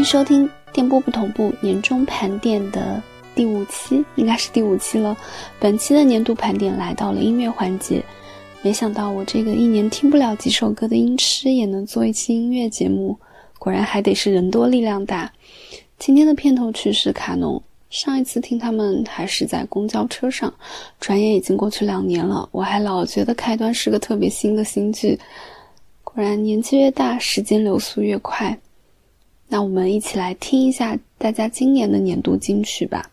[0.00, 3.02] 迎收听电波不同步年终盘点的
[3.34, 5.14] 第五期，应该是第五期了。
[5.58, 8.02] 本期的年度盘点来到了音乐环节，
[8.62, 13.14] 没想到我这个一年听不了几首歌的音痴也能做一期音乐节目，
[13.58, 15.30] 果然还得是人多力量大。
[15.98, 20.50] 今天的片头曲是卡农，上一次听他们还是在公交车上，
[20.98, 25.20] 转眼已经过去两年了，我还老觉得开端是个特别新的新剧。
[26.02, 28.58] 果然年纪越大，时间流速越快。
[29.52, 33.04] 那我们一起来听一下大家今年的年度金曲吧。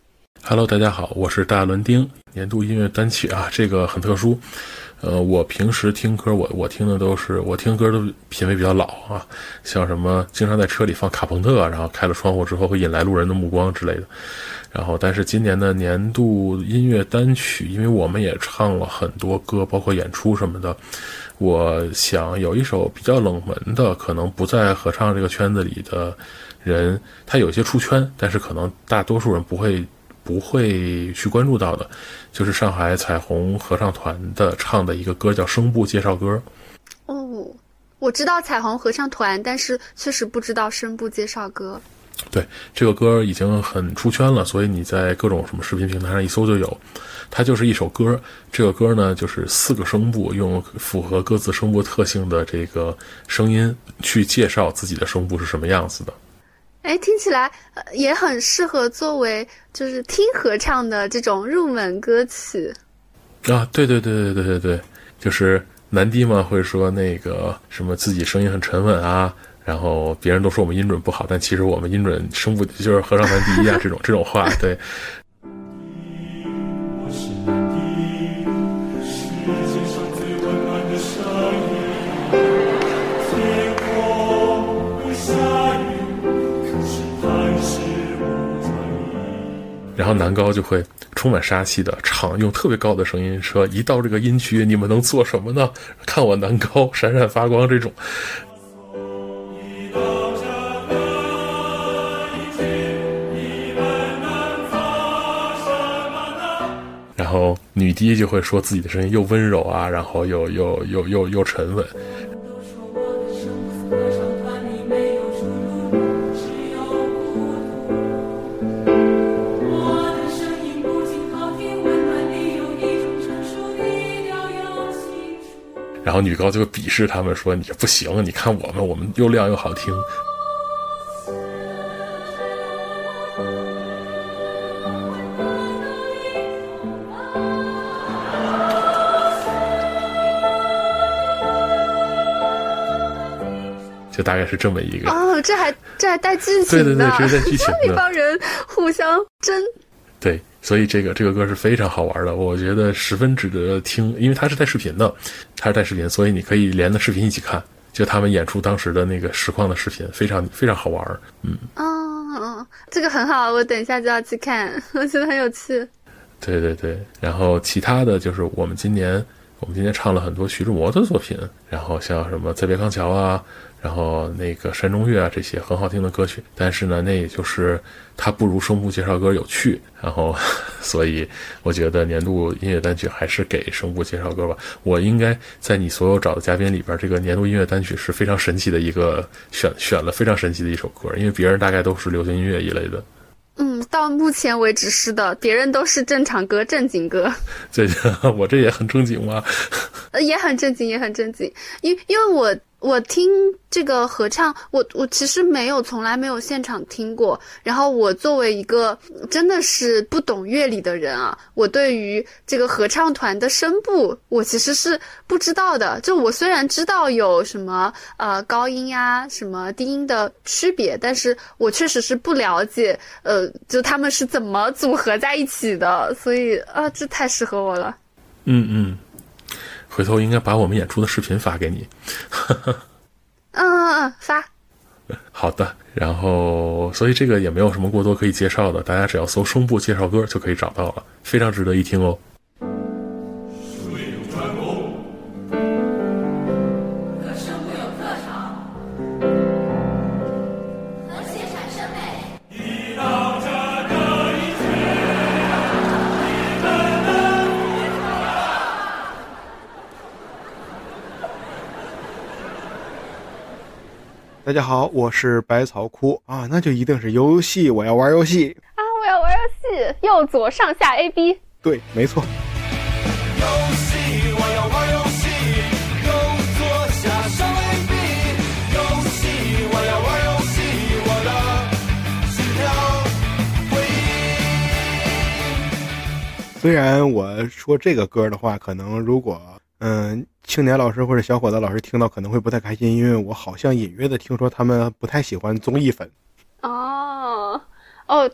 [0.43, 2.07] Hello，大家好，我是大伦丁。
[2.31, 4.37] 年度音乐单曲啊，这个很特殊。
[5.01, 9.25] 呃，我平时听歌，我我听的都是我听歌的品味比较老啊，
[9.63, 14.03] 像什么经常在车里放卡朋特，然后开了窗户之后会引来路人的目光之类的。
[14.71, 20.77] 然后，但是今年的年度音乐单曲，因为我们也唱了很多歌，包括演出什么的。
[21.37, 26.17] 我想有一首比较冷门的，可能不在合唱这个圈子里的
[26.63, 29.85] 人，他有些出圈，但是可能大多数人不会
[30.23, 31.87] 不会去关注到的，
[32.31, 36.25] 就是上海彩虹合唱团的唱的一个歌，叫《声部介绍歌》。
[37.05, 37.47] 哦，
[37.99, 41.79] 我知道彩虹合唱团，但是确实不知道声部介绍歌。
[42.31, 46.77] 对，这个歌已经很出圈了，所以你在各种什么视频平台上一搜就有。
[47.29, 48.19] 它就是一首歌，
[48.51, 56.13] 这个歌呢就是四个声部，用符合各自声部特性的这个声音去介绍自己的声部是什么样子的。
[56.83, 57.51] 哎，听起来
[57.93, 62.73] 也很适合作为就是听合唱的这种入门歌曲。
[63.43, 64.81] 啊，对对对对对对对，
[65.19, 69.35] 就是男低嘛会说那个什么自己声音很沉稳啊。
[69.67, 74.77] 然后别人都说我们音准不好，但其实我们音准声部就是合唱团第一啊，这种这种话， 对。
[89.97, 90.81] 然后男高就会
[91.15, 95.69] 充满杀气的唱，用特别高的声音说：“一到这个音区，你们能做什么呢？
[96.05, 97.91] 看我男高闪闪发光这种。”
[107.17, 111.83] 然后女低就会说自己的声音又温柔啊，然后又又又又又沉稳。
[126.03, 129.93] 然后女高就鄙视他们说：“你这不行，你看我们，我们又亮又好听。”
[144.27, 149.63] 大概是这么一个哦，这还这还带剧情的，对对对，这是带 剧情的，一帮人互相争。
[150.19, 155.13] 对，所以这个这个歌是非常好玩的，我觉得十分值得听，因为它是带视频的，
[155.55, 161.19] 它是带视频，所以你可以连着视频一起看，就他们演出当时的那个实况的视频，非常非常好玩。
[161.43, 165.87] 嗯，哦，这个很好，我等一下就要去看，我觉得很有趣。
[166.41, 169.23] 对对对，然后其他的就是我们今年
[169.59, 171.37] 我们今年唱了很多徐志摩的作品，
[171.69, 173.43] 然后像什么《再别康桥》啊。
[173.81, 177.79] 然后那个山中月啊，这些很好听的歌曲，但是呢，那也就是
[178.17, 179.79] 它不如声部介绍歌有趣。
[180.01, 180.35] 然后，
[180.81, 181.27] 所以
[181.61, 184.57] 我觉得年度音乐单曲还是给声部介绍歌吧。
[184.81, 193.03] 我应该在你所有找的嘉宾里边，这个年度音乐单曲是非常神奇的一个选，选了非常神奇的一首歌，因为别人大概都是流行音乐一类的。
[193.57, 197.31] 嗯，到目前为止是的，别人都是正常歌、正经歌。
[197.71, 197.87] 这，
[198.37, 199.43] 我这也很正经吗？
[200.11, 201.51] 呃，也很正经，也很正经。
[201.81, 202.55] 因因为我。
[202.79, 203.29] 我听
[203.71, 207.39] 这个合唱，我我其实没有从来没有现场听过。
[207.63, 208.97] 然后我作为一个
[209.31, 215.99] 真的是不懂乐理的人啊，我对于这个合唱团的声部，我其实是不知道的。
[216.01, 226.13] 就我虽然知道有什么呃高音呀、什么低音的区别，但是我确实是不了解，呃，就他们是怎么组合在一起的。
[226.13, 227.97] 所以啊，这太适合我了。
[228.45, 228.97] 嗯嗯。
[229.97, 231.87] 回头应该把我们演出的视频发给你。
[232.59, 232.75] 嗯
[233.53, 234.45] 嗯嗯，发。
[235.31, 242.15] 好的，然后所以这个也没有什么过多可以介绍的，大家只要搜“声部介绍歌”就可以找到了，非常值得一听哦。
[264.47, 269.67] 大家好，我是百草枯啊，那就一定是游戏，我要玩游戏啊，我要玩游戏，
[270.07, 272.23] 右左上下 A B，对，没错。
[272.23, 273.45] 游
[273.75, 273.97] 戏，
[274.31, 275.27] 我要玩游戏，
[276.07, 276.13] 右
[276.57, 277.59] 左下上 A
[277.89, 277.91] B，
[278.73, 278.79] 游
[279.09, 279.27] 戏，
[279.69, 280.55] 我要玩游戏，
[281.03, 281.29] 我的
[282.31, 282.63] 心跳
[283.75, 283.83] 回
[286.55, 286.57] 忆。
[286.61, 289.41] 虽然我说这个歌的话，可能如果
[289.79, 290.25] 嗯。
[290.47, 296.09] 青年老师或者小伙子老师听到可能会不太开心，因为我好像隐约的听说他们不太喜欢综艺粉。
[296.61, 297.61] 哦
[298.07, 298.31] 哦，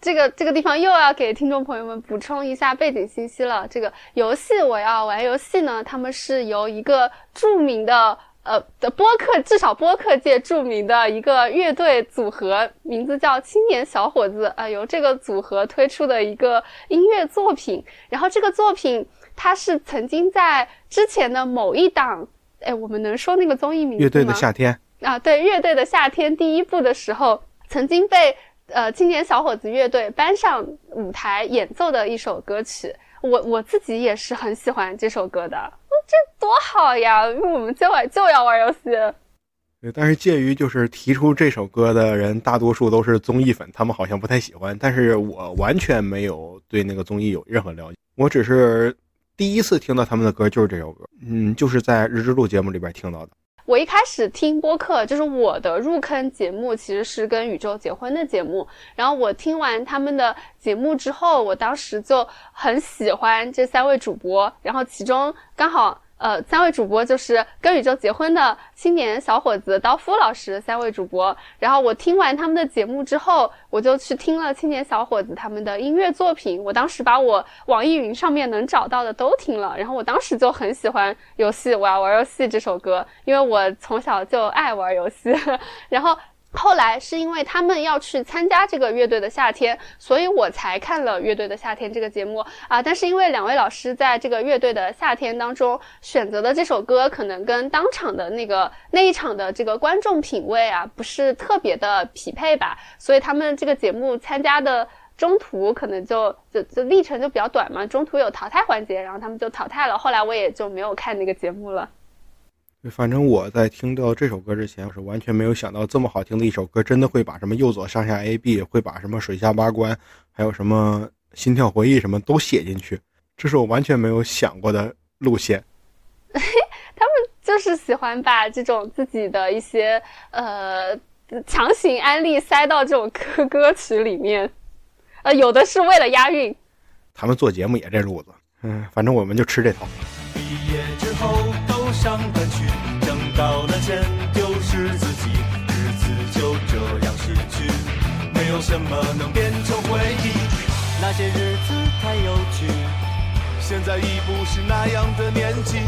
[0.00, 3.68] 这个这个地方又要给听众朋友们补充一下背景信息了。
[3.68, 17.82] 这个游戏我要玩游戏呢，他们是由一个著名的呃的播客，至少播客界著名的一个乐队组合，名字叫青年小伙子啊，由这个组合推出的一个音乐作品。
[18.08, 19.06] 然后这个作品。
[19.40, 22.26] 他是曾经在之前的某一档，
[22.58, 24.02] 哎，我们能说那个综艺名字吗？
[24.02, 28.36] 乐队的夏天啊，对，乐队的夏天第一部的时候，曾经被
[28.66, 32.92] 呃青年小伙子乐队搬上舞台演奏的一首歌曲。
[33.22, 35.72] 我我自己也是很喜欢这首歌的，
[36.08, 37.28] 这多好呀！
[37.28, 38.90] 因为我们今晚就要玩游戏。
[39.80, 44.76] 对，但是介于就是提出这首歌的人，大多数都是综艺粉，他们好像不太喜欢。
[44.80, 48.96] 但是我完全没有对那个综艺有任何了解，我只是。
[49.38, 53.30] 第一次听到他们的歌就是这首歌，嗯，就是在日之路节目里边听到的。
[53.66, 58.66] 我一开始听播客，就是我的入坑节目其实是跟宇宙结婚的节目。
[58.96, 66.02] 然后我听完他们的节目之后，我当时就很喜欢这三位主播，然后其中刚好。
[66.18, 71.36] 呃，三位主播就是跟宇宙结婚的青年小伙子刀夫老师，三位主播。
[71.58, 76.62] 然后我听完他们的节目之后，我就去听了青年小伙子他们的音乐作品。
[76.62, 85.34] 我当时把我网易云上面能找到的都听了，然后我当时就很喜欢游戏，我要玩游戏这首歌，因为我从小就爱玩游戏，
[85.88, 86.18] 然后。
[86.58, 92.82] 后来是因为他们要去参加这个乐队的夏天，所以我才看了乐队的夏天这个节目啊。
[92.82, 109.96] 但是因为两位老师在这个乐队的夏天当中选择的这首歌，可能跟当场的那个那一场的这个观众品味啊，不是特别的匹配吧，所以他们这个节目参加的中途可能就就就历程就比较短嘛，中途有淘汰环节，然后他们就淘汰了。
[109.96, 111.88] 后来我也就没有看那个节目了。
[112.84, 119.98] 反正我在听到这首歌之前，我是完全没有想到这么好听的一首歌，真的会把什么右左上下 A B，会把什么水下八关，
[120.30, 122.98] 还有什么心跳回忆什么都写进去，
[123.36, 125.62] 这是我完全没有想过的路线。
[126.32, 130.96] 他们就是喜欢把这种自己的一些呃
[131.46, 134.48] 强行安利塞到这种歌歌曲里面，
[135.22, 136.54] 呃，有的是为了押韵。
[137.12, 138.30] 他们做节目也这路子，
[138.62, 139.86] 嗯，反正我们就吃这套。
[140.32, 140.40] 毕
[140.72, 141.36] 业之后
[141.66, 142.64] 都上班去。
[143.04, 145.30] 挣到了钱就是自己，
[145.66, 147.68] 日子就这样失去，
[148.32, 150.30] 没有什么能变成回忆。
[151.00, 152.66] 那些日子太有趣，
[153.60, 155.78] 现在已不是那样的年纪。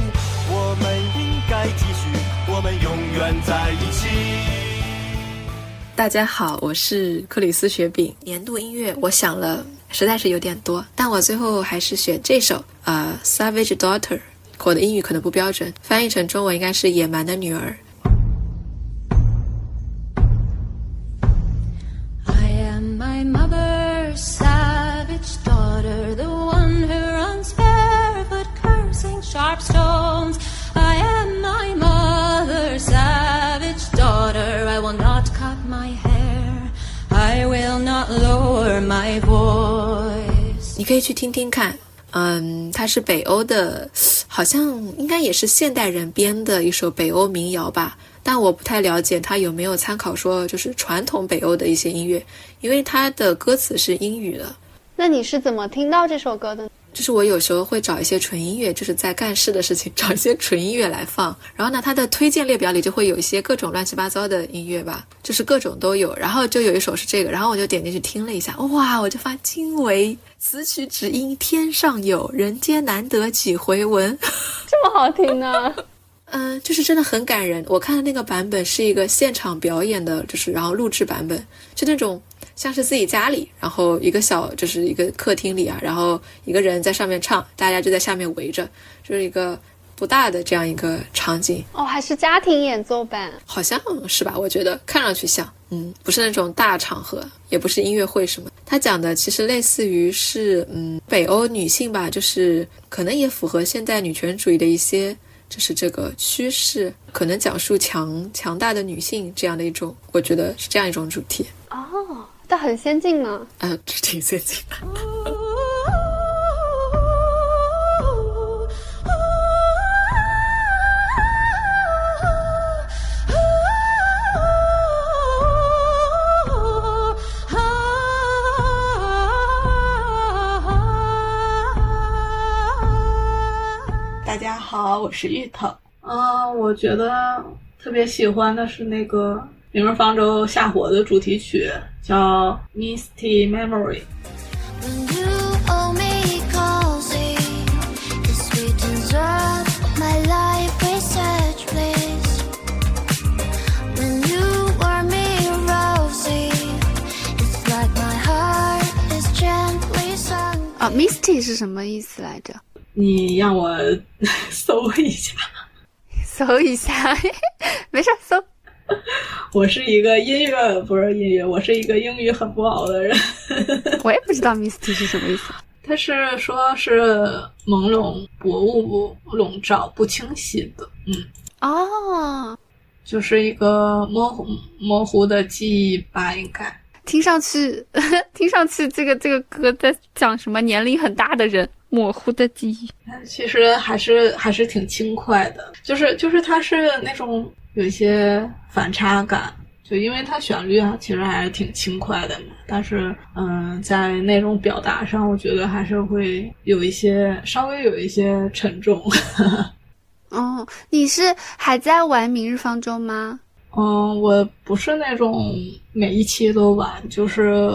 [0.53, 2.09] 我们应该继续，
[2.53, 4.09] 我们永远在一起。
[5.95, 8.13] 大家好，我是克里斯雪饼。
[8.23, 14.17] 年度音乐，我想了，实在是有点多，但我最后还是选这首，呃，《Savage Daughter》。
[14.69, 17.75] 我的英语可能不标准，翻译成中文应该是“野蛮的女儿”。
[40.77, 41.77] 你可以去听听看。
[42.13, 43.89] 嗯，它是北欧的，
[44.27, 44.61] 好像
[44.99, 52.25] 应该也是现代人编的一首北欧民谣吧，但我不太了解它有没有参考说就是传统北欧的一些音乐，
[52.61, 54.55] 因为它的歌词是英语的。
[54.97, 56.69] 那你是怎么听到这首歌的？
[56.93, 61.35] 就是我有时候会找一些纯音乐，就是在干事的事情找一些纯音乐来放。
[61.55, 66.15] 然后呢，它的推荐列表里就会有一些各种乱七八糟的音乐吧，就是各种都有。
[66.17, 74.19] 然后就有一首是这个，然后我就点进去听了一下，哇，我就发惊为此曲只应天上有人间难得几回闻，
[74.69, 75.75] 这么好听呢？
[76.27, 77.65] 嗯， 就是真的很感人。
[77.69, 82.21] 我看的那个版本是一个现场表演的，就是然后录制版本，就那种。
[82.61, 88.69] 像是自己家里，然后一个小就是一个客厅里啊，然后一个人在上面唱，大家就在下面围着，
[89.03, 89.59] 就是一个
[89.97, 94.37] 不大的这样一个场景哦，还是家庭演奏版，好像是吧？
[94.37, 98.51] 我觉得看上去像，嗯，不是那种大场合，也不是音乐会什么。
[98.67, 105.17] 他讲的其实类似于是，嗯，北欧女性吧，就是可能也符合现代女权主义的一些
[105.49, 111.47] 就是这个趋势，可能讲述强强大的女性这样的一种，我觉得是这样一种主题。
[111.71, 113.47] 哦，但很先进呢。
[113.61, 114.77] 呃，挺先进的。
[134.27, 135.73] 大家好，我是芋头。
[136.01, 137.45] 嗯，我觉得
[137.81, 139.35] 特别喜欢的是那个
[139.73, 141.71] 《明日方舟下火》的主题曲，
[142.03, 144.01] 叫《Misty Memory》。
[144.83, 145.29] When you
[145.69, 147.37] owe me cozy,
[148.25, 152.43] the sweetens up my life research, please.
[153.95, 156.51] When you were me rosy,
[157.39, 158.83] it's like my heart
[159.17, 160.59] is gently sung.
[160.81, 162.53] 啊，Misty 是什么意思来着？
[162.93, 163.79] 你让我
[164.51, 165.37] 搜一下，
[166.25, 167.17] 搜一下，
[167.93, 168.45] 没事儿搜。
[169.53, 173.17] 我是一个音乐不是音乐，我是一个英语很不好的人。
[174.05, 175.53] 我也不知道 Misty 是什么意思。
[175.83, 177.01] 它是说是
[177.67, 181.15] 朦胧、薄雾笼罩、不清晰的，嗯，
[181.61, 182.57] 哦，
[183.05, 184.47] 就是一个模糊
[184.79, 186.73] 模糊的记忆吧，应该。
[187.05, 187.85] 听上去，
[188.33, 190.61] 听上去这个这个歌在讲什么？
[190.61, 192.89] 年龄很大的人模糊的记忆。
[193.27, 199.53] 其实还是还是挺轻快的，就是就是它是那种有一些反差感，
[199.85, 202.47] 就因为它旋律啊，其实还是挺轻快的嘛。
[202.67, 209.03] 但是嗯，在那种表达上，我觉得还是会有一些稍微有一些沉重。
[210.31, 213.41] 哦，你是还在玩《明日方舟》吗？
[213.77, 215.53] 嗯，我不是那种
[215.93, 217.69] 每一期都玩，就是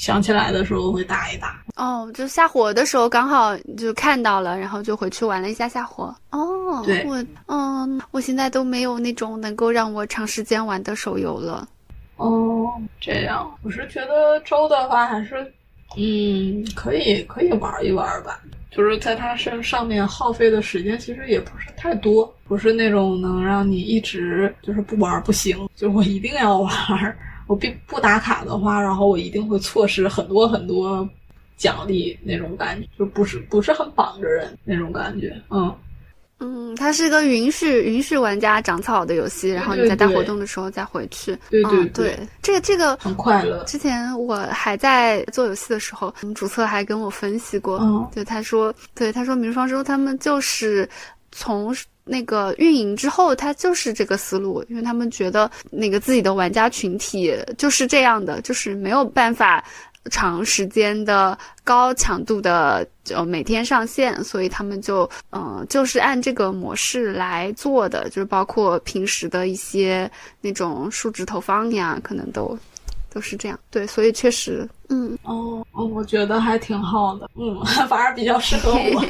[0.00, 1.62] 想起来的时候会打一打。
[1.76, 6.14] 哦，就下火的时候刚好就看到了，然后就回去玩了一下下火。
[6.30, 11.68] 哦，对我，嗯，我现在都没有那种能够让我长时间玩的手游了。
[12.16, 12.66] 哦，
[12.98, 15.36] 这样，我是觉得周的话还是，
[15.98, 18.40] 嗯，可以可以玩一玩吧。
[18.70, 26.72] 就是在它身上面耗费的时间其实也不是太多，不是那种能让你一直就是不玩不行，就我一定要玩。
[27.50, 31.06] 我并不打卡的话，然后我一定会错失很多很多
[31.56, 35.36] 奖励那种感觉，就不是不是很绑着人那种感觉。
[35.50, 35.74] 嗯，
[36.38, 41.36] 嗯，它是一个允许允许玩家长草的游戏，然后你在带活动的时候再回去。
[41.50, 43.64] 对对嗯、对，这个这个很快乐。
[43.64, 50.88] 之前我还在做游戏的时候，主策还跟我分析过，嗯对他说，对他说，明日方舟他们就是
[51.32, 59.64] 从那个运营之后，他就是这个思路，因为他们觉得那个自己的玩家群体就是这样的，就是没有办法。
[60.10, 70.10] 长时间的高强度的就每天上线，所以他们就嗯、就是按这个模式来做的，就是包括平时的一些
[70.40, 72.58] 那种数值投放呀，可能都
[73.12, 73.60] 都是这样。
[73.70, 79.02] 对，所以确实，嗯，哦，哦我觉得还挺好的，嗯， 反而比较适合我。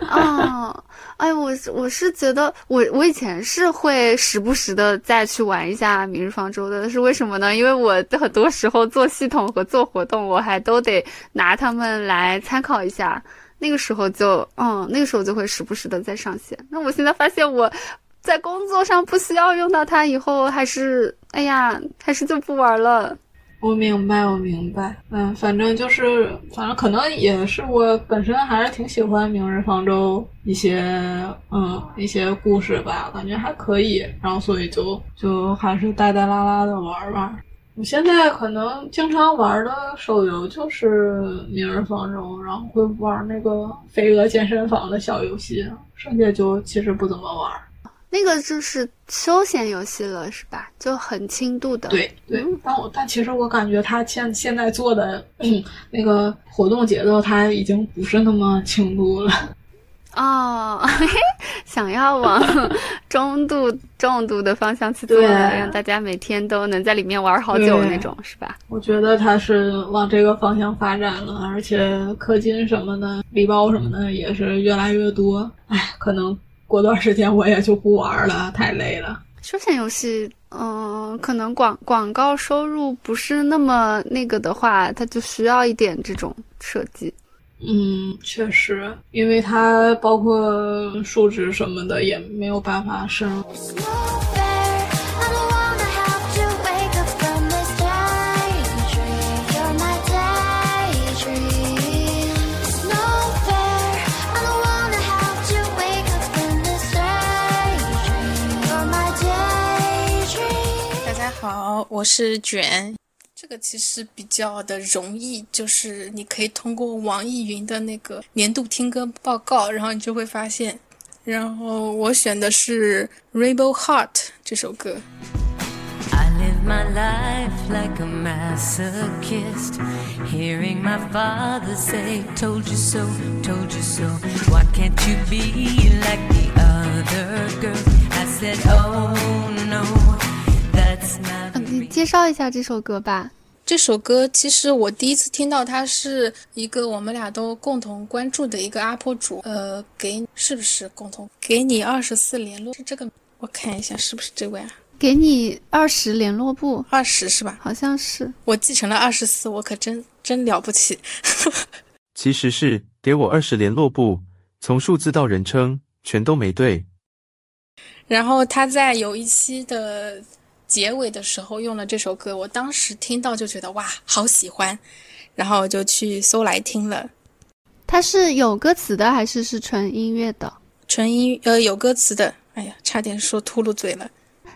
[0.10, 0.84] 哦，
[1.18, 7.54] 哎，我是我是觉得我我以前是会时不时的再去玩一下《明日方舟》的，是为什么呢？
[7.54, 13.22] 因为我很多时候做系统和做活动，我还都得拿他们来参考一下。
[13.58, 16.58] 那个时候就，嗯，那个时候就会时不时的再上线。
[16.68, 17.70] 那我现在发现我
[18.20, 23.16] 在工作上不需要用到它，以后还是，哎呀，还是就不玩了。
[23.64, 24.94] 我明白，我明白。
[25.08, 30.82] 嗯，反正就是，反正可能也是我本身还是挺喜欢《明日方舟》一些，
[31.50, 34.04] 嗯，一些故事吧，感觉还可以。
[34.20, 37.34] 然后所以就就还是带带拉拉的玩玩。
[37.74, 43.50] 我现在可能经常玩的手游就是《明日方舟》，然后会玩那个
[43.88, 47.50] 《飞蛾健身房》的小游戏，剩下就其实不怎么玩。
[48.14, 50.70] 那个就是休闲游戏了，是吧？
[50.78, 51.88] 就很轻度的。
[51.88, 59.32] 对对，但我但其实我感觉他现现在做的、嗯、 那个活动节奏，他已经不是那么轻度了。
[60.14, 61.14] 哦，嘿 嘿，
[61.64, 62.40] 想要往
[63.10, 68.56] 中度、重度的方向去做，让大家每天都能在里面玩好久那种，是吧？
[68.68, 75.50] 我觉得他是往这个方向发展了，而且氪金什么的、礼包什么的也是越来越多。
[75.66, 76.38] 唉，可能
[76.74, 79.22] 过段时间我也就不玩了， 太累了。
[79.42, 87.14] 休闲游戏，嗯、可能广广告收入不是那么那个的话，它就需要一点这种设计。
[87.60, 93.44] 嗯，确实，因为它包括数值什么的也没有办法深入。
[111.88, 112.94] 我是卷。
[113.34, 120.78] 这个其实比较的容易，就是你可以通过网易云的那个年度听歌报告，然后你就会发现。
[121.24, 124.08] 然后我选的是《Rainbow Heart》
[124.44, 125.00] 这首歌。
[126.12, 129.78] I live my life like a masochist,
[130.30, 133.06] hearing my father say, Told you so,
[133.42, 134.04] told you so.
[134.50, 137.76] Why can't you be like the other girl?
[138.10, 139.14] I said, Oh
[139.66, 139.82] no,
[141.66, 143.30] 你介绍一下这首歌吧。
[143.64, 153.10] 这首歌其实我第一次听到，它是一个我们俩都共同关注的一个阿婆主，呃，给是不是共同给你二十四联络是这个？
[153.38, 154.70] 我看一下是不是这位啊？
[154.98, 157.58] 给你二十联络簿，二十是吧？
[157.60, 158.30] 好像是。
[158.44, 160.98] 我继承了二十四，我可真真了不起。
[162.14, 164.20] 其实是给我二十联络部，
[164.60, 166.84] 从数字到人称全都没对。
[168.06, 170.22] 然后他在有一期的
[170.66, 174.78] 结尾的时候用了这首歌，我当时听到就觉得哇，好喜欢，
[175.34, 177.08] 然后就去搜来听了。
[177.86, 180.52] 它是有歌词的还是是纯音乐的？
[180.88, 182.34] 纯音呃有歌词的。
[182.54, 184.08] 哎呀，差点说秃噜嘴了。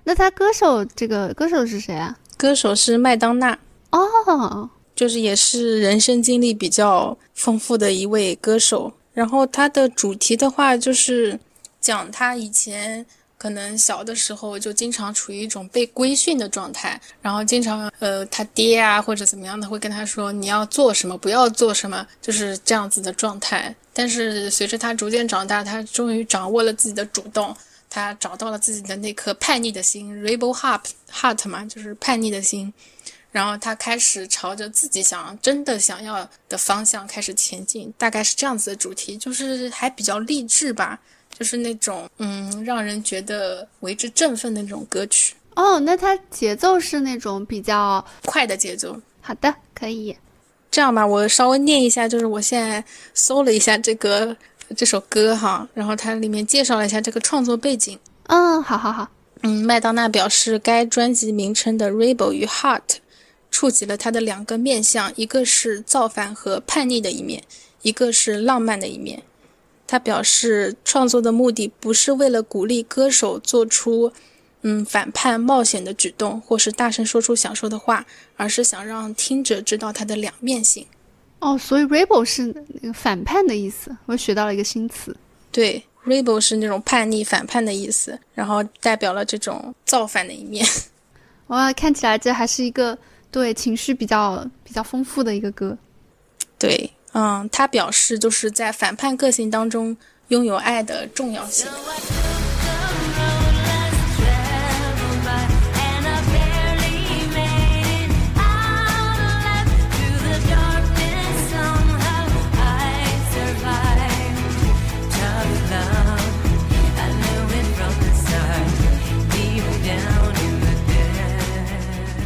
[0.04, 2.16] 那他歌手这个歌手是谁啊？
[2.36, 3.58] 歌手是麦当娜。
[3.90, 8.92] 哦，就是也是人生经历比较丰富的一位歌手。
[9.12, 11.38] 然后他的主题的话，就是
[11.80, 13.04] 讲他以前
[13.38, 23.74] 可能小的时候就经常处于一种被规训的状态，然后经常呃他爹啊或者怎么样的会跟他说你要做什么，不要做什么，就是这样子的状态。
[23.94, 27.56] 但是随着他逐渐长大，他终于掌握了自己的主动。
[27.90, 32.70] 他找到了自己的那颗叛逆的心，rebel heart heart 嘛，就是叛逆的心。
[33.32, 41.00] 然后他开始朝着自己想真的想要的方向开始前进，大概是这样子的主题，就是还比较励志吧，
[41.38, 45.34] 就是那种嗯，让人觉得为之振奋的那种歌曲。
[45.54, 49.00] 哦，那它节奏是那种比较快的节奏。
[49.20, 50.16] 好的，可以。
[50.70, 52.84] 这样吧，我稍微念一下，就是我现在
[53.14, 54.36] 搜了一下这个。
[54.76, 57.98] 这首歌哈，然后它里面介绍了一下这个创作背景。
[58.24, 59.08] 嗯，好好好。
[59.40, 62.98] 嗯，麦当娜表示，该专辑名称的 “Rebel” 与 “Heart”
[63.50, 67.42] 触及了他的两个面相，一个是造反和叛逆的一面，
[67.80, 69.22] 一个是浪漫的一面。
[69.88, 74.12] 他表示，创作的目的不是为了鼓励歌手做出
[74.60, 78.04] 嗯反叛冒险的举动，或是大声说出想说的话，
[78.36, 80.86] 而是想让听者知道他的两面性。
[81.40, 85.16] 哦，所以 rebel 是那个反叛的意思，我学到了一个新词。
[85.50, 90.66] 对，rebel 是那种叛逆、反叛的意思，然后代表了这种造反的一面。
[91.48, 92.98] 哇，看起来这还是一个
[93.30, 95.78] 对情绪比较比较丰富的一个歌。
[96.58, 99.96] 对，嗯，他表示就是在反叛个性当中
[100.28, 101.66] 拥有爱的重要性。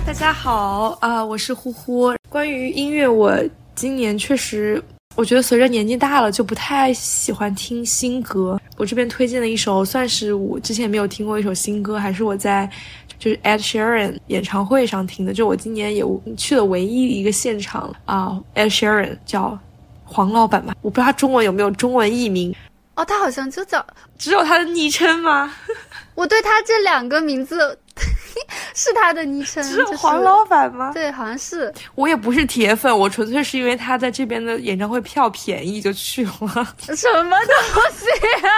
[0.04, 2.14] 大家好啊、我是呼呼。
[2.28, 3.36] 关于音乐，我
[3.74, 4.82] 今年确实，
[5.16, 8.60] 我觉得随着年纪大了，就不太喜欢听新歌。
[8.76, 12.68] 我这边推荐的一首，算是我之前没有听过一首新歌，还是我在
[13.18, 16.04] 就是 Ed Sheeran 演唱会上听的，就我今年也
[16.36, 19.58] 去了唯一一个现场啊、呃、，Ed Sheeran 叫
[20.04, 22.54] 黄老板吧，我不知道他中文有没有中文译名。
[22.94, 23.84] 哦，他好像就叫，
[24.18, 25.54] 只有他的昵称吗？
[26.14, 27.78] 我对他这两个名字
[28.74, 30.90] 是他的昵称，是黄老板吗？
[30.94, 31.72] 对，好像是。
[31.94, 36.30] 我也不是铁粉，我纯粹是因为他在这边的演唱会票便宜就去了。
[36.94, 37.56] 什么东
[37.92, 38.06] 西
[38.46, 38.50] 啊？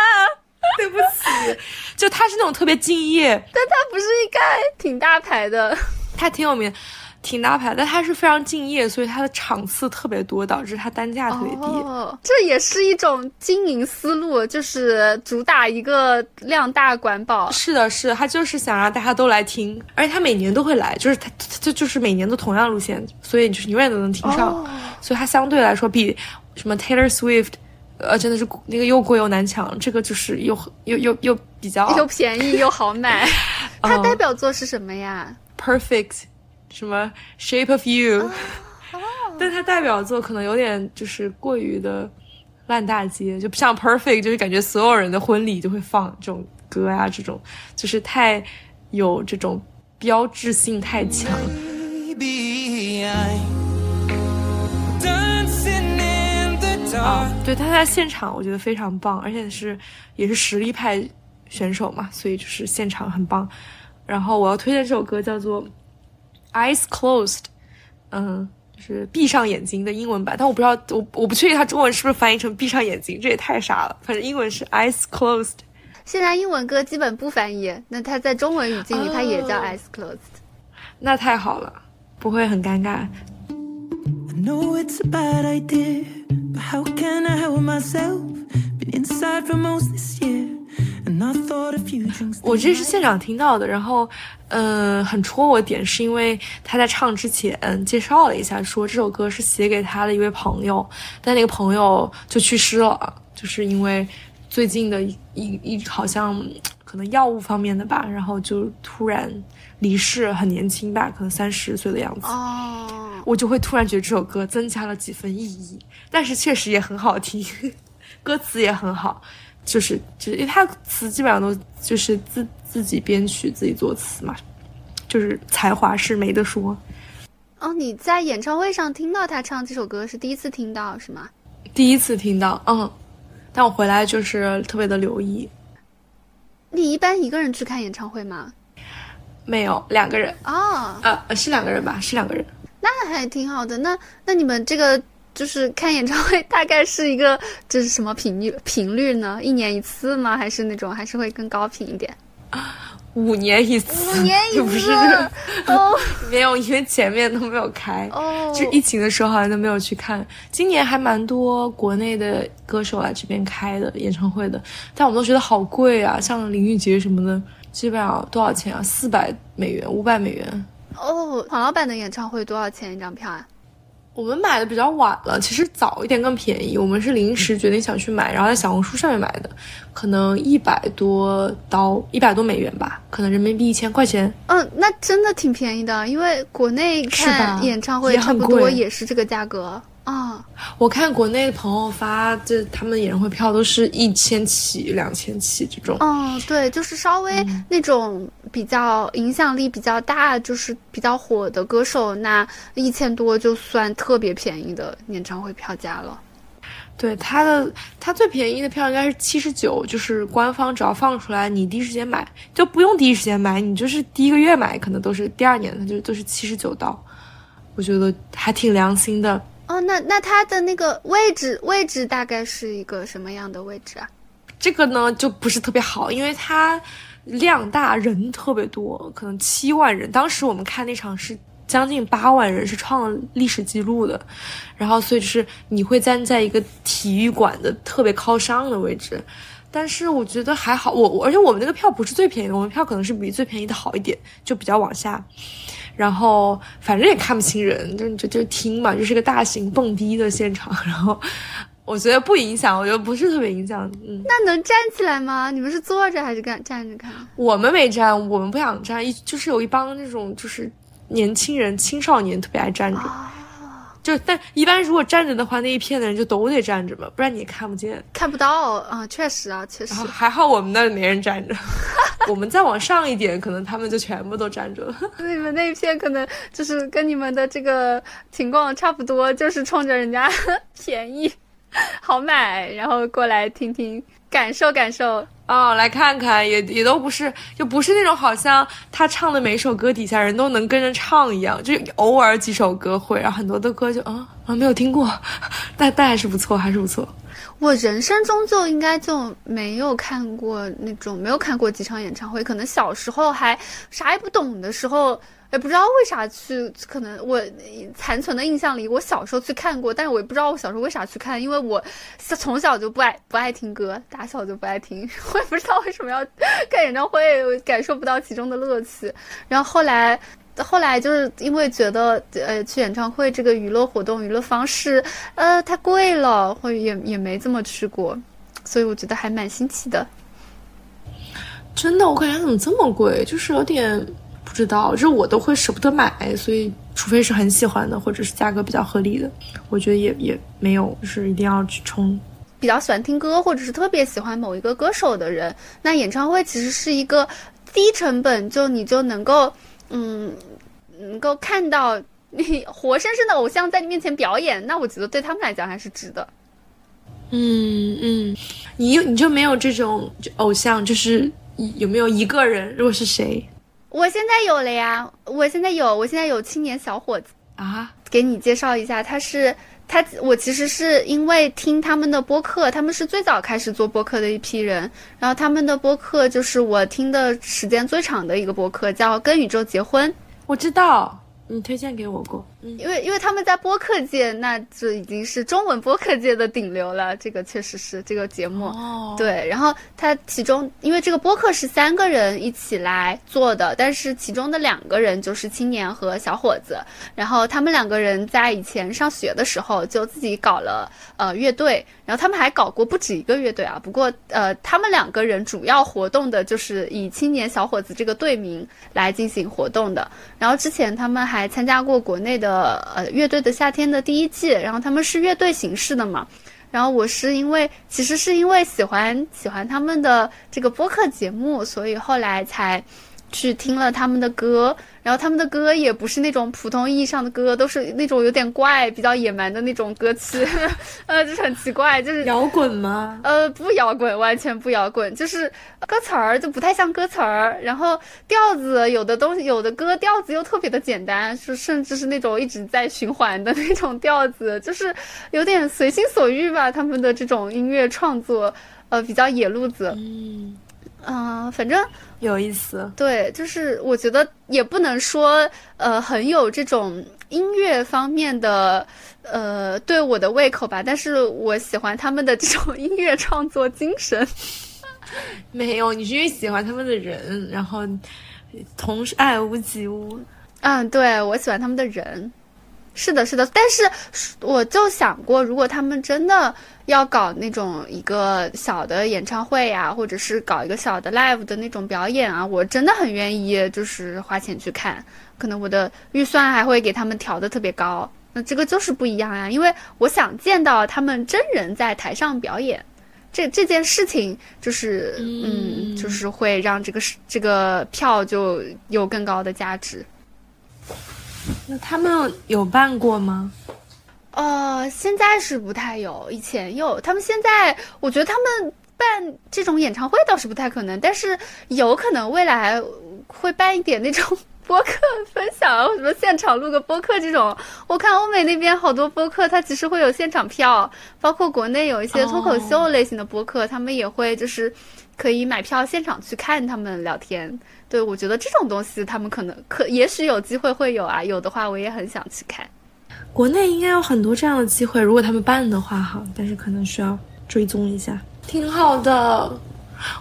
[0.78, 1.58] 对不起，
[1.96, 4.40] 就他是那种特别敬业，但他不是应该
[4.78, 5.76] 挺大牌的？
[6.16, 6.72] 他挺有名。
[7.24, 11.62] 挺大牌，但他是非常敬业，所以他的场次特别多，导致他单价特别低。
[11.62, 17.50] 哦，这也是一种经营思路，就是主打一个量大管饱。
[17.50, 21.30] 是的，是的，他就是想让大家都来听，而且他每年都会来，就是他
[21.62, 24.50] 他就是每年都同样路线，所以就是永远都能听上。
[24.50, 24.68] 哦、
[25.00, 26.14] 所以他相对来说比
[26.54, 27.52] 什么 Taylor Swift，
[27.96, 33.26] 呃，真的是那个又贵又难抢，这个就是又又又又比较又便宜又好买。
[33.80, 36.24] 他代表作是什么呀、嗯、？Perfect。
[36.74, 38.28] 什么 Shape of You，、
[39.38, 42.10] 但他代表作可能有点就是过于的
[42.66, 47.40] 烂大街，就不像 Perfect，就是感觉所有人的婚礼就会放这种歌啊，这种
[47.76, 48.42] 就是太
[48.90, 49.62] 有这种
[50.00, 51.30] 标志性太强。
[56.98, 59.78] 啊，对，他在现场我觉得非常棒，而且是
[60.16, 61.08] 也是实力派
[61.48, 63.48] 选手嘛，所以就是现场很棒。
[64.04, 65.64] 然后我要推荐这首歌叫做。
[66.54, 67.44] Eyes Closed，
[68.10, 73.96] 嗯，就是闭上眼睛的英文版，但我不知道，我我不确定它中文是不是翻译成闭上眼睛，这也太傻了。
[74.00, 75.58] 反正英文是 Eyes Closed。
[76.04, 80.18] 现在英文歌基本不翻译，那它在中文语境里它也叫哦 eyes closed。
[80.98, 81.72] 那太好了，
[82.18, 83.06] 不会很尴尬。
[83.48, 86.04] I know it's a bad idea,
[86.52, 88.20] but how can I help myself?
[88.78, 90.46] Been inside for most this year,
[91.06, 92.38] and I thought a few drinks.
[92.42, 94.08] 我这是现场听到的，然后，
[94.48, 100.86] 呃，很戳我点，是因为他在唱之前介绍了一下，说这首歌是写给他的一位朋友，
[101.20, 104.06] 但那个朋友就去世了，就是因为
[104.48, 106.42] 最近的一一一好像
[106.84, 109.30] 可能药物方面的吧，然后就突然
[109.80, 112.26] 离世，很年轻吧，可能三十岁的样子。
[112.28, 112.88] 哦，
[113.26, 115.78] 我就会突然觉得这首歌增加了几分意义，
[116.10, 117.44] 但是确实也很好听，
[118.22, 119.20] 歌词也很好，
[119.64, 124.36] 就是就是因为他词基本上都就是自自己编曲自己作词嘛，
[125.08, 126.76] 就是才华是没得说。
[127.60, 131.28] 哦，你在演唱会上听到他唱这首歌是第一次听到是吗？
[131.72, 132.90] 第一次听到，嗯，
[133.52, 135.48] 但我回来就是特别的留意，
[136.70, 138.52] 你一般一个人去看演唱会吗？
[139.46, 142.44] 没有两个人，哦，呃，是两个人吧，是两个人。
[142.80, 143.78] 那还挺好的。
[143.78, 145.02] 那那你们这个
[145.34, 149.38] 就是看演唱会，大概是一个就是什么频率频率呢？
[149.42, 150.36] 一年一次吗？
[150.36, 152.14] 还是那种还是会更高频一点？
[153.14, 154.92] 五年一次，五年 一不是次
[155.66, 155.92] 哦
[156.30, 160.24] 没有，因为前面都没有开，哦，就疫情的时候好像都没有去看。
[160.50, 164.60] 今年还蛮多国内的歌手来这边开的演唱会的，
[164.94, 168.82] 但我们都觉得好贵啊，像林俊杰什么的，基本上多少钱啊？
[168.82, 170.66] 四百美元、五百美元。
[170.96, 173.46] 哦，黄老板的演唱会多少钱一张票啊？
[174.14, 176.78] 我们买的比较晚了，其实早一点更便宜。
[176.78, 179.50] 我们是临时决定想去买，然后在小红书上面买的，
[179.92, 184.32] 可能一百多刀，一百多美元吧，可能人民币一千块钱。
[184.46, 190.44] 嗯，那真的挺便宜的，因为国内看演唱会差不多也是这个价格啊。
[190.78, 195.96] 我看国内的朋友发，这他们演唱会票都是一千起、两千起这种。
[196.00, 206.20] 哦，对，就是稍微嗯那种比较影响力比较大，就是比较火的歌手，那一千多就算特别便宜的演唱会票价了。
[206.96, 216.96] 对，它的它最便宜的票应该是七十九，就是官方只要放出来，你第一时间买就不用第一时间买，你就是第一个月买，可能都是第二年它就都是七十九刀，
[217.74, 219.40] 我觉得还挺良心的。
[219.66, 224.08] 哦，那那它的那个位置位置大概是一个什么样的位置啊？
[224.58, 226.80] 这个呢就不是特别好，因为它
[227.24, 230.10] 量大，人特别多，可能七万人。
[230.12, 234.20] 当时我们看那场是将近八万人，是创了历史记录的。
[234.76, 239.22] 然后，所以就是你会站在一个体育馆的特别靠上的位置。
[239.70, 245.24] 但是我觉得还好，我我而且我们那个票不是最便宜的，我们票可能是比最便宜的好一点，就比较往下。
[245.96, 250.74] 然后反正也看不清人，就就就听嘛，就是个大型蹦迪的现场。
[250.84, 251.20] 然后
[251.84, 253.90] 我觉得不影响，我觉得不是特别影响。
[254.06, 255.50] 嗯，那能站起来吗？
[255.50, 257.10] 你们是坐着还是干站着看？
[257.36, 260.70] 我们没站，我们不想站，一就是有一帮那种就是
[261.08, 263.00] 年轻人、青少年特别爱站着。
[264.04, 268.00] 就但一般如果站着的话，那一片的人就都得站着嘛，不然你也看不见。
[268.12, 269.94] 看不到啊，确实啊，确实。
[270.04, 271.56] 还好我们那儿没人站着，
[272.28, 274.96] 我们再往上一点，可能他们就全部都站着 了。
[275.18, 280.30] 你们那一片可能就是跟你们的这个情况差不多，就是冲着人家
[280.84, 281.32] 便宜
[282.02, 285.26] 好买，然后过来听听，感受感受。
[285.46, 295.10] 哦，来看看，也也都不是，就不是那种好像他唱的每首歌底下人都能跟着唱一样，就偶尔几首歌会，然后很多的歌就啊啊没有听过，
[295.76, 297.06] 但但还是不错，还是不错。
[297.58, 303.58] 我人生中就应该就没有看过那种没有看过几场演唱会，可能小时候还
[303.90, 305.20] 啥也不懂的时候，
[305.54, 307.40] 也不知道为啥去，可能我
[307.94, 311.82] 残存的印象里，我小时候去看过，但是我也不知道我小时候为啥去看，因为我
[312.18, 316.26] 从小就不爱不爱听歌，打小就不爱听， 我也不知道为什么要
[316.68, 319.10] 看演唱会，我感受不到其中的乐趣。
[319.48, 320.18] 然后后来。
[320.58, 325.02] 后来就是因为觉得，呃，去演唱会这个娱乐活动、娱乐方式，
[325.34, 328.16] 呃，太贵了，或也也没这么去过，
[328.64, 330.06] 所以我觉得还蛮新奇的。
[331.74, 334.00] 真的，我感觉怎么这么贵，就是有点
[334.54, 339.30] 知道，就是我都会舍不得买，所以除非是很喜欢的，或者是价格比较合理的，
[339.68, 342.18] 我觉得也也没有，就是一定要去冲。
[342.60, 347.28] 比较喜欢听歌，或者是特别喜欢某一个歌手的人，那演唱会其实是一个
[347.74, 349.52] 低成本，就你就能够，
[349.90, 350.32] 嗯，
[350.98, 356.26] 能够看到你活生生的偶像在你面前表演，那我觉得对他们来讲还是值得。
[357.30, 358.36] 嗯嗯，
[358.76, 361.30] 你有你就没有这种偶像，就是
[361.76, 362.74] 有没有一个人？
[362.76, 363.44] 如果是谁？
[363.94, 369.54] 我现在有了呀，我现在有，我现在有青年小伙子啊，给你介绍一下，他是
[369.86, 380.10] 他，我其实是因为听他们的播客，他们是最早开始做播客的一批人，然后他们的播客就是我听的时间最长的一个播客，叫《跟宇宙结婚》。
[380.46, 382.44] 我知道，你推荐给我过。
[382.64, 387.14] 嗯，因为因为他们在播客界，那就已经是中文播客界的顶流了。
[387.18, 389.46] 这个确实是这个节目，哦，对。
[389.46, 396.78] 然后他其中，因为这个播客是三个人一起来做的，但是其中的两个人就是青年和小伙子。
[397.14, 403.78] 然后他们两个人在以前上学的时候就自己搞了呃乐队，然后他们还搞过不止一个乐队啊。
[403.82, 410.10] 不过呃，他们两个人主要活动的就是以青年小伙子这个队名来进行活动的。
[410.38, 412.53] 然后之前他们还参加过国内的。
[412.94, 416.26] 呃，乐队的夏天的第一季，然后他们是乐队形式的嘛，
[416.70, 422.82] 然后我是因为其实是因为喜欢喜欢他们的这个播客节目，所以后来才
[423.34, 430.46] 去听了他们的歌，然后他们的歌也不是那种普通意义上的歌，都是那种有点怪、比较野蛮的那种歌词，
[431.06, 433.20] 呃，就是很奇怪，就是摇滚吗？
[433.24, 435.50] 呃，不摇滚，完全不摇滚，就是
[435.88, 444.94] 歌词儿就不太像歌词儿，然后调子有的东西，有的歌调子又特别的简单，是甚至是那种一直在循环的那种调子，就是
[445.32, 446.70] 有点随心所欲吧。
[446.70, 448.54] 他们的这种音乐创作，
[448.90, 450.56] 呃，比较野路子，嗯
[451.06, 451.84] 嗯、反正。
[452.20, 458.86] 有意思，对，就是我觉得也不能说呃很有这种音乐方面的
[459.22, 464.26] 呃对我的胃口吧，但是我喜欢他们的这种 音乐创作精神。
[465.52, 467.80] 没有，你是因为喜欢他们的人，然后
[468.74, 470.18] 同时爱屋及乌。
[470.62, 472.32] 嗯，对，我喜欢他们的人。
[472.94, 473.82] 是的，是的，但是
[474.40, 476.54] 我就想过，如果他们真的
[476.86, 485.04] 要搞那种一个小的演唱会呀、或者是搞一个小的 live 的那种表演啊，我真的很愿意，就是花钱去看。
[485.36, 488.10] 可能我的预算还会给他们调的特别高。
[488.32, 492.84] 那这个就是不一样呀，因为我想见到他们真人在台上表演，
[493.32, 500.04] 这这件事情就是嗯，就是会让这个是这个票就有更高的价值。
[501.66, 503.50] 那他们有办过吗？
[504.32, 507.00] 呃，现在是不太有，以前有。
[507.00, 512.82] 他们现在，我觉得他们办这种演唱会倒是不太可能，但是有可能未来
[513.28, 514.92] 会办一点那种播客
[515.32, 517.56] 分享，什么现场录个播客这种。
[517.86, 524.74] 我看欧美那边好多播客，它其实会有现场票，包括国内有一些脱口秀类型的播客，他们也会就是
[525.16, 527.56] 可以买票现场去看他们聊天。
[527.94, 532.68] 对，我觉得这种东西他们可能可也许有机会会有啊，有的话我也很想去看。
[533.32, 538.20] 国内应该有很多这样的机会，如果他们办的话哈，但是可能需要追踪一下。
[538.48, 539.60] 挺好的，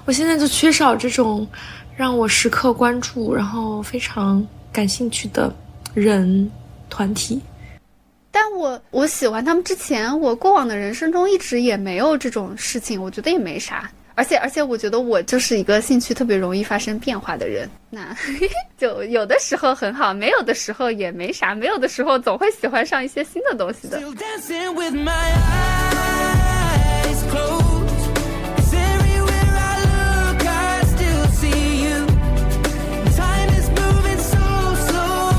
[0.06, 1.48] 我现在就缺少这种
[1.98, 5.52] 让我时刻关注，然后非常感兴趣的
[5.96, 6.48] 人
[6.92, 7.42] 团体。
[8.30, 13.90] 但我我喜欢他们之前，我过往的人生中一直也没有这种事情，我觉得也没啥。
[14.16, 17.68] 而且而且，我觉得我就是一个兴趣特别容易发生变化的人。
[17.90, 18.16] 那
[18.78, 24.00] 就有的时候很好，没有的时候也没啥，没有的时候总会喜欢上一些新的东西的。
[24.00, 25.10] Still dancing with my
[25.90, 28.14] eyes closed.
[28.56, 32.06] 'Cause everywhere I look, I still see you.
[33.16, 34.38] Time is moving so
[34.92, 35.34] slow.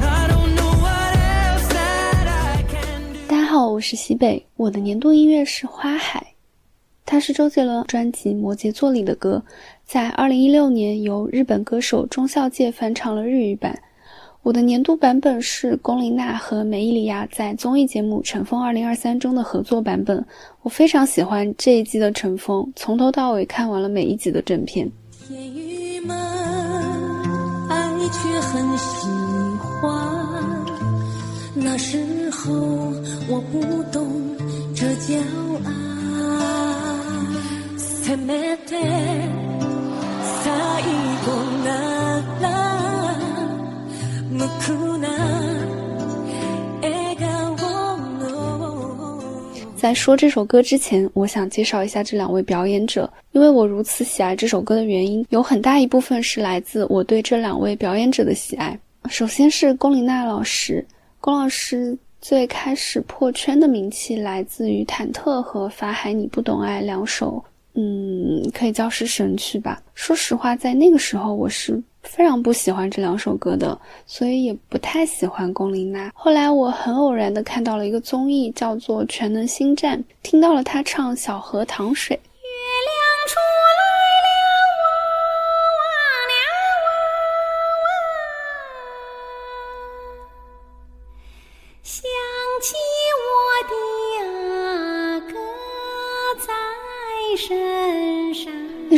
[0.00, 3.18] I don't know what else that I can do.
[3.28, 6.20] 大家好，我是西北，我的年度音乐是《花海》，
[7.06, 9.40] 它是周杰伦专辑《摩羯座》里的歌，
[9.86, 13.78] 在2016年由日本歌手中孝介翻唱了日语版。
[14.42, 20.24] 我的年度版本是龚琳娜和梅伊里亚在综艺节目《乘风2023》中的合作版本。
[20.62, 24.90] 我非常喜欢这一季的《乘风》，从头到尾看完了每一集的正片。
[25.26, 26.16] 天郁闷，
[27.68, 29.08] 爱却很喜
[29.80, 29.94] 欢。
[31.54, 31.98] 那时
[32.30, 32.52] 候
[33.28, 33.60] 我不
[33.92, 34.06] 懂
[34.74, 35.14] 这叫
[35.64, 35.72] 爱。
[38.05, 38.77] せめて
[40.43, 40.51] 最
[41.23, 41.27] 後
[41.65, 41.69] な
[42.39, 42.45] ら
[44.29, 45.09] 無垢な
[46.81, 47.57] 笑顔
[48.19, 48.21] の。
[49.75, 58.77] 在说这首歌之前，我想介绍一下这两位表演者，因为我如此喜爱这首歌的原因，有很大一部分是来自我对这两位表演者的喜爱。
[59.09, 60.85] 首先是龚琳娜老师，
[61.19, 67.43] 龚老师最开始破圈的名气来自于《忐忑》和《法海你不懂爱》两首，
[67.78, 69.80] 嗯，可以叫是神曲吧。
[69.94, 76.10] 说实话，在那个时候我是非常不喜欢这两首歌的，所以也不太喜欢龚琳娜。
[76.14, 82.18] 后来我很偶然的看到了一个综艺，叫做《全能星战》，听到了她唱《小河淌水》。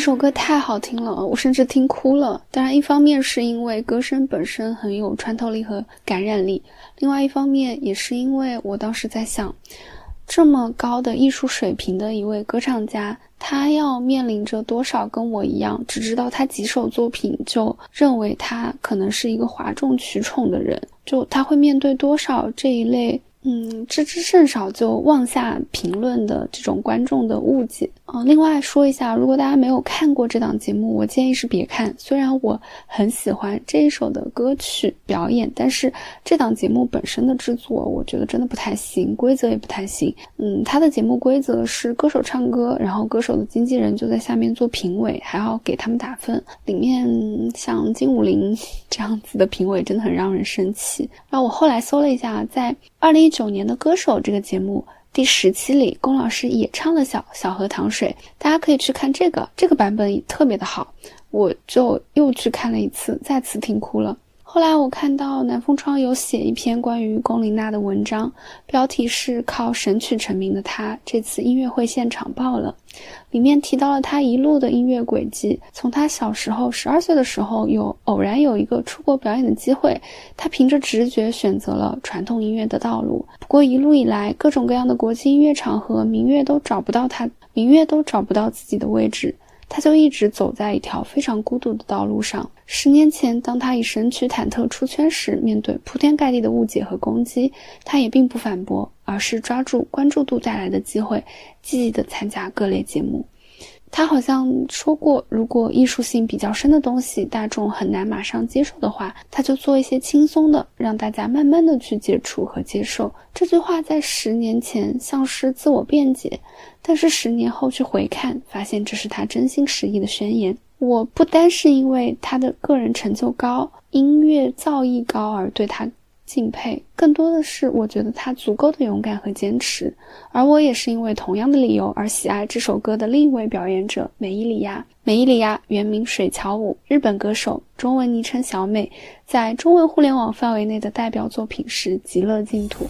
[0.08, 2.42] 这首歌太好听了，我甚至听哭了。
[2.50, 6.62] 当然，一方面是因为歌声本身很有穿透力和感染力，
[6.98, 9.54] 另外一方面也是因为我当时在想，
[10.26, 23.20] 这么高的艺术水平的一位歌唱家，他要面临着多少跟我一样只知道他几首作品就认为他可能是一个哗众取宠的人，就他会面对多少这一类。
[23.42, 31.94] 嗯，知之甚少就妄下评论的这种观众的误解啊、另外说一下，如果大家没有看过这档节目，我建议是别看。
[31.98, 35.92] 虽然我很喜欢这一首的歌曲表演，但是
[36.24, 40.12] 这档节目本身的制作，我觉得真的不太行，规则也不太行。
[40.38, 46.42] 嗯，它的节目规则是歌手唱歌，然后歌手的经纪人就在下面做评委，还要给他们打分。
[46.64, 47.06] 里面
[47.54, 48.56] 像金武林
[48.88, 51.06] 这样子的评委真的很让人生气。
[51.28, 60.94] 然后我后来搜了一下，在二零一九年的《歌手》这个节目第十期里，龚老师也唱了小《小河淌水》，大家可以去看这个，这个版本也特别的好，
[61.30, 64.16] 我就又去看了一次，再次听哭了。
[64.50, 68.32] 后来我看到南风窗有写一篇关于龚琳娜的文章，
[68.64, 72.74] 标题是“靠神曲成名的她，这次音乐会现场爆了”。
[73.30, 80.00] 里面提到了她一路的音乐轨迹，从她小时候十二岁的时候有偶然有一个出国表演的机会，
[80.34, 83.22] 她凭着直觉选择了传统音乐的道路。
[83.40, 89.36] 不过一路以来，各种各样的国际音乐场合，民乐都找不到她，民乐都找不到自己的位置。
[89.70, 92.50] 他就一直走在一条非常孤独的道路上。
[92.70, 97.50] 十年前，当他以神曲忐忑出圈时，面对铺天盖地的误解和攻击，
[97.82, 101.24] 他也并不反驳，而是抓住关注度带来的机会，
[101.62, 103.24] 积极的参加各类节目。
[103.90, 113.10] 他好像说过，如果艺术性比较深的东西大众很难马上接受的话，他就做一些轻松的，让大家慢慢的去接触和接受。
[113.32, 116.38] 这句话在十年前像是自我辩解，
[116.82, 120.54] 但是十年后去回看，发现这是他真心实意的宣言。
[120.78, 125.88] 我不单是因为他的个人成就高、音乐造诣高而对他
[126.24, 129.92] 敬佩，更多的是我觉得他足够的勇敢和坚持。
[130.30, 134.84] 而我也是因为同样的理由而喜爱这首歌的另一位表演者美伊里亚。
[135.02, 138.92] 美伊里亚原名水桥舞，日本歌手，中文昵称小美，
[139.26, 142.84] 在中文互联网范围内的代表作品是《极乐净土》。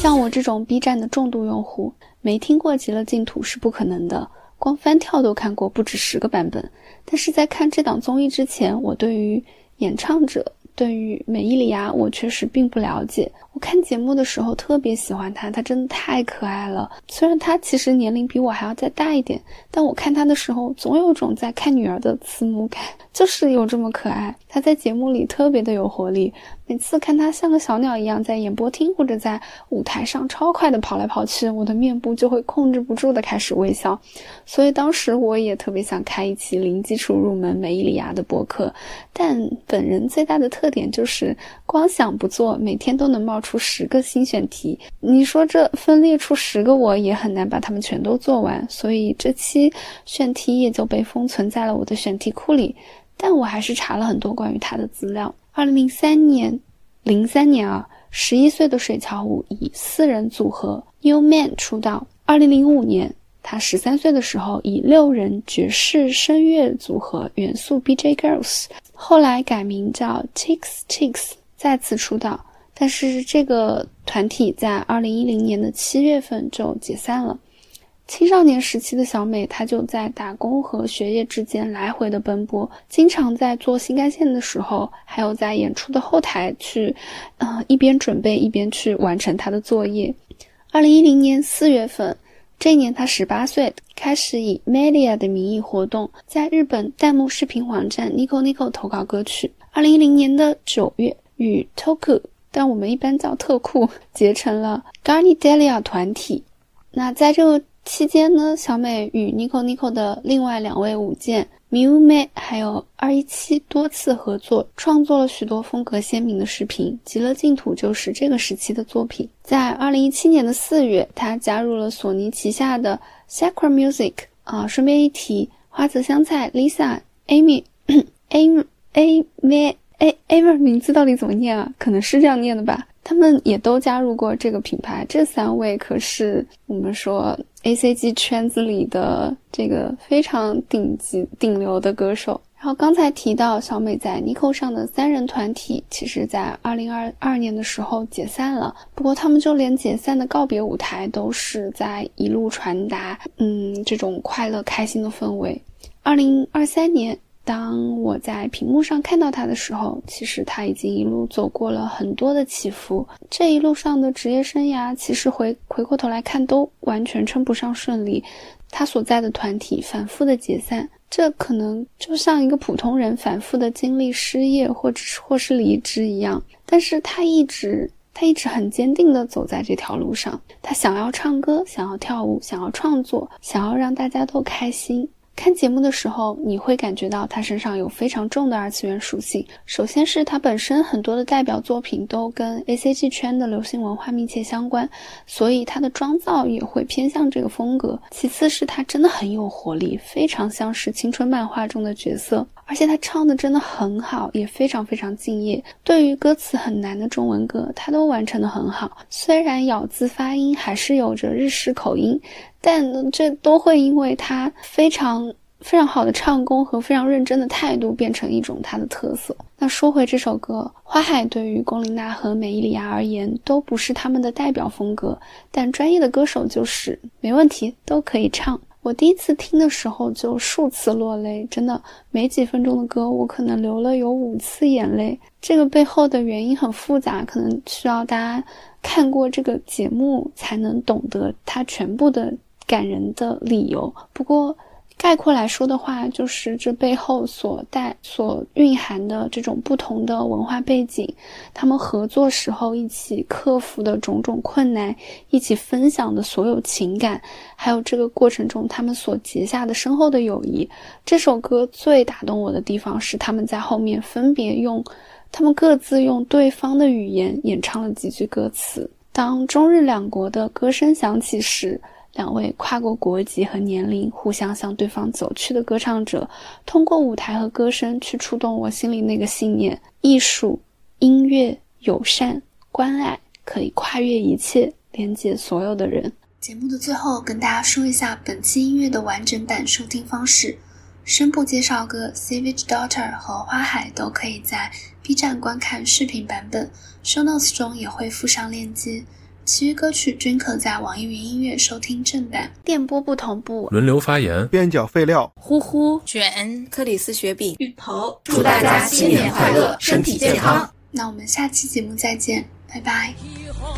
[0.00, 6.70] 像我这种 B 站的重度用户，没听过《极乐净土》是不可能的，光翻跳都看过不止十个版本。
[7.04, 9.42] 但是在看这档综艺之前，我对于
[9.78, 13.30] 演唱者，对于美伊里亚，我确实并不了解。
[13.52, 16.88] 我看节目的时候特别喜欢她，她真的太可爱了。
[17.08, 22.80] 虽然她其实年龄比我还要再大一点，但我看她的时候总有种在看女儿的慈母感，
[23.12, 24.32] 就是有这么可爱。
[24.48, 26.32] 她在节目里特别的有活力，
[26.68, 33.98] 每次看他像个小鸟一样在演播厅或者在舞台上超快的跑来跑去，我的面部就会控制不住的开始微笑。
[34.44, 38.72] 所以当时我也特别想开一期零基础入门美伊里亚的播客，
[39.14, 44.78] 但本人最大的特点就是光想不做，每天都能冒出十个新选题。
[45.00, 49.72] 你说这分裂出十个我也很难把它们全都做完，所以这期
[50.04, 52.76] 选题也就被封存在了我的选题库里。
[53.16, 55.34] 但我还是查了很多关于他的资料。
[55.58, 56.56] 二零零三年，
[57.02, 62.06] 零三年啊，十一岁的水桥舞以四人组合 New Man 出道。
[62.24, 72.38] 二零零五年，他十三岁的时候以六人爵士声乐组合元素 BJ Girls，后来改名叫 Chicks Chicks 再次出道。
[72.72, 77.36] 但是这个团体在二零一零年的七月份就解散了。
[78.08, 86.92] 青少年时期的小美，她就在打工和学业之间来回的奔波，经常在做新干线的时候，还有在演出的后台去，
[87.36, 90.12] 呃，一边准备一边去完成她的作业。
[90.72, 92.16] 二零一零年四月份，
[92.58, 99.52] 这一年她十八岁，开始以 Media 的名义活动，在日本弹幕视频网站 Nico Nico 投稿歌曲。
[99.70, 102.18] 二零一零年的九月，与 Toku，
[102.50, 106.42] 但我们一般叫特酷，结成了 Garnidelia 团体。
[106.90, 116.92] 那在这个期间呢，小美与 Nico Nico 的另外两位舞剑 Miu Mei 还有二一七多次合作，创作了许多风格鲜明的视频。
[117.10, 119.26] 《极乐净土》就是这个时期的作品。
[119.42, 124.12] 在二零一七年的四月，她加入了索尼旗下的 Sacra Music。
[124.44, 127.64] 啊，顺便一提，花泽香菜 Lisa Amy
[128.30, 131.72] Amy Amy A A 名字到底怎么念啊？
[131.78, 132.86] 可能是这样念的吧。
[133.08, 135.02] 他们也都加入过这个品牌。
[135.08, 142.38] 这三位可是我们说 A C G 圈子里的这个非常顶级、顶流的歌手。
[142.58, 148.76] 然后刚才提到小美在 Nico 上的三人团体，其实在二零二二年的时候解散了。
[148.94, 155.58] 不过他们就连解散的告别舞台都是在一路传达，嗯，这种快乐开心的氛围。
[156.02, 163.08] 二零二三年，当我在屏幕上看到他的时候，其实他已经一路走过了很多的起伏。
[163.30, 168.22] 这一路上的职业生涯，其实回回过头来看，都完全称不上顺利。
[168.70, 176.42] 他所在的团体反复的解散，这可能就像一个普通人反复的经历失业或者是或是离职一样。
[176.66, 185.08] 但是他一直他一直很坚定的走在这条路上，他想要唱歌，想要跳舞，想要创作，想要让大家都开心。
[185.38, 189.46] 看节目的时候，你会感觉到他身上有非常重的二次元属性。
[189.66, 194.90] 首先是他本身很多的代表作品都跟 A C G 圈的流行文化密切相关，
[195.28, 197.96] 所以他的妆造也会偏向这个风格。
[198.10, 205.60] 其次是他真的很有活力，非常像是青春漫画中的角色，而且他唱的真的很好，也非常非常敬业。
[205.82, 208.96] 对于歌词很难的中文歌，他都完成的很好。
[209.10, 212.20] 虽然咬字发音还是有着日式口音。
[212.60, 219.34] 但这都会因为他非常非常好的唱功和非常认真的态度，变成一种他的特色。
[219.56, 225.16] 那说回这首歌，《花海》对于龚琳娜和美伊里亚而言都不是他们的代表风格，
[225.52, 228.60] 但专业的歌手就是没问题，都可以唱。
[228.82, 235.18] 我第一次听的时候就数次落泪，真的没几分钟的歌，我可能流了有五次眼泪。
[235.40, 238.44] 这个背后的原因很复杂，可能需要大家
[238.82, 242.32] 看过这个节目才能懂得它全部的。
[242.68, 243.90] 感人的理由。
[244.12, 244.54] 不过，
[244.98, 251.08] 概括来说的话，就是这背后所带、所蕴含的这种不同的文化背景，
[251.54, 254.94] 他们合作时候一起克服的种种困难，
[255.30, 257.22] 一起分享的所有情感，
[257.54, 260.68] 还有这个过程中他们所结下的深厚的友谊。
[261.06, 264.84] 这首歌最打动我的地方是他们在后面分别用，
[265.30, 268.90] 他们各自用对方的语言演唱了几句歌词。
[269.12, 271.80] 当中日两国的歌声响起时。
[272.18, 276.28] 两位跨过国籍和年龄，互相向对方走去的歌唱者，
[276.66, 280.60] 通过舞台和歌声去触动我心里那个信念：艺术、
[280.98, 282.42] 音乐、友善、
[282.72, 286.12] 关爱，可以跨越一切，连接所有的人。
[286.40, 290.58] 节目的最后，跟大家说一下本期音乐的完整版收听方式：
[291.04, 296.68] 声部介绍歌《Savage Daughter》和《花海》都可以在 B 站观看视频版本
[297.04, 299.04] ，Show Notes 中也会附上链接。
[299.48, 302.52] 其余歌曲均可在网易云音乐收听正版。
[302.62, 310.70] 电波不同步，轮流发言，边角废料，呼呼卷克里斯雪饼芋头，祝大家新年快乐，身体健康。
[310.90, 313.14] 那我们下期节目再见，拜拜。
[313.24, 313.74] 以后